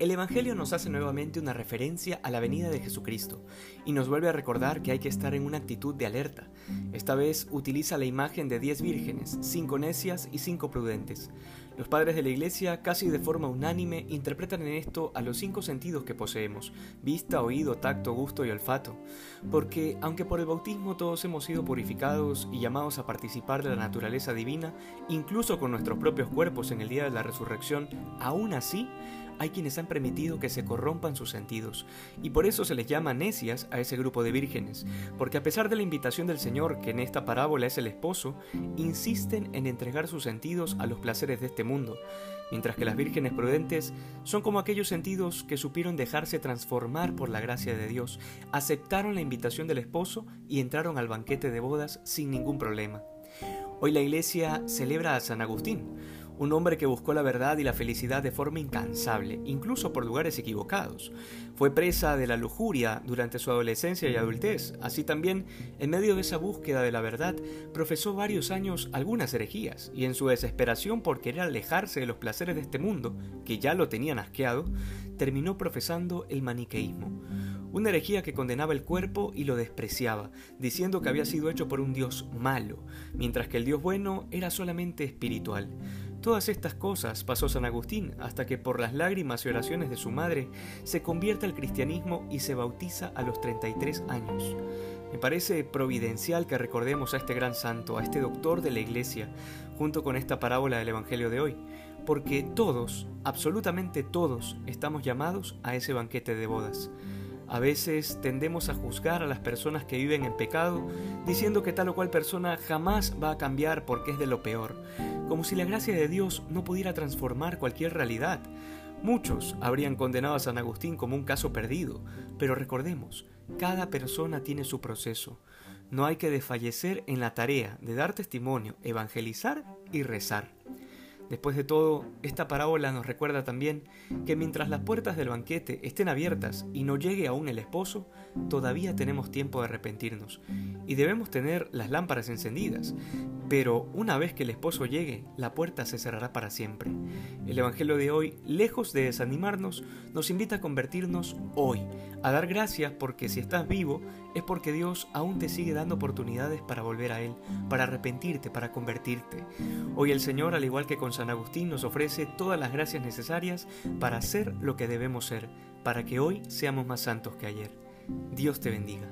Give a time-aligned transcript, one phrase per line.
[0.00, 3.44] El Evangelio nos hace nuevamente una referencia a la venida de Jesucristo
[3.84, 6.48] y nos vuelve a recordar que hay que estar en una actitud de alerta.
[6.92, 11.30] Esta vez utiliza la imagen de diez vírgenes, cinco necias y cinco prudentes.
[11.78, 15.62] Los padres de la Iglesia, casi de forma unánime, interpretan en esto a los cinco
[15.62, 18.96] sentidos que poseemos, vista, oído, tacto, gusto y olfato,
[19.50, 23.76] porque aunque por el bautismo todos hemos sido purificados y llamados a participar de la
[23.76, 24.72] naturaleza divina,
[25.08, 27.88] incluso con nuestros propios cuerpos en el día de la resurrección,
[28.20, 28.88] aún así,
[29.38, 31.86] hay quienes han permitido que se corrompan sus sentidos,
[32.22, 34.86] y por eso se les llama necias a ese grupo de vírgenes,
[35.18, 38.36] porque a pesar de la invitación del Señor, que en esta parábola es el esposo,
[38.76, 41.96] insisten en entregar sus sentidos a los placeres de este mundo,
[42.50, 47.40] mientras que las vírgenes prudentes son como aquellos sentidos que supieron dejarse transformar por la
[47.40, 48.20] gracia de Dios,
[48.52, 53.02] aceptaron la invitación del esposo y entraron al banquete de bodas sin ningún problema.
[53.80, 55.84] Hoy la iglesia celebra a San Agustín,
[56.38, 60.38] un hombre que buscó la verdad y la felicidad de forma incansable, incluso por lugares
[60.38, 61.12] equivocados.
[61.54, 64.74] Fue presa de la lujuria durante su adolescencia y adultez.
[64.80, 65.46] Así también,
[65.78, 67.36] en medio de esa búsqueda de la verdad,
[67.72, 72.56] profesó varios años algunas herejías, y en su desesperación por querer alejarse de los placeres
[72.56, 74.64] de este mundo, que ya lo tenían asqueado,
[75.16, 77.22] terminó profesando el maniqueísmo
[77.74, 81.80] una herejía que condenaba el cuerpo y lo despreciaba, diciendo que había sido hecho por
[81.80, 82.78] un Dios malo,
[83.14, 85.68] mientras que el Dios bueno era solamente espiritual.
[86.24, 90.10] Todas estas cosas pasó San Agustín hasta que por las lágrimas y oraciones de su
[90.10, 90.48] madre
[90.82, 94.56] se convierte al cristianismo y se bautiza a los 33 años.
[95.12, 99.28] Me parece providencial que recordemos a este gran santo, a este doctor de la Iglesia,
[99.76, 101.56] junto con esta parábola del Evangelio de hoy,
[102.06, 106.90] porque todos, absolutamente todos, estamos llamados a ese banquete de bodas.
[107.48, 110.88] A veces tendemos a juzgar a las personas que viven en pecado,
[111.26, 114.74] diciendo que tal o cual persona jamás va a cambiar porque es de lo peor
[115.28, 118.40] como si la gracia de Dios no pudiera transformar cualquier realidad.
[119.02, 122.02] Muchos habrían condenado a San Agustín como un caso perdido,
[122.38, 123.26] pero recordemos,
[123.58, 125.40] cada persona tiene su proceso.
[125.90, 130.63] No hay que desfallecer en la tarea de dar testimonio, evangelizar y rezar.
[131.30, 133.84] Después de todo, esta parábola nos recuerda también
[134.26, 138.08] que mientras las puertas del banquete estén abiertas y no llegue aún el esposo,
[138.50, 140.40] todavía tenemos tiempo de arrepentirnos
[140.86, 142.94] y debemos tener las lámparas encendidas.
[143.48, 146.90] Pero una vez que el esposo llegue, la puerta se cerrará para siempre.
[147.46, 151.80] El Evangelio de hoy, lejos de desanimarnos, nos invita a convertirnos hoy,
[152.22, 154.00] a dar gracias porque si estás vivo
[154.34, 157.34] es porque Dios aún te sigue dando oportunidades para volver a Él,
[157.68, 159.44] para arrepentirte, para convertirte.
[159.94, 163.66] Hoy el Señor, al igual que con San Agustín, nos ofrece todas las gracias necesarias
[164.00, 165.48] para ser lo que debemos ser,
[165.82, 167.70] para que hoy seamos más santos que ayer.
[168.32, 169.08] Dios te bendiga.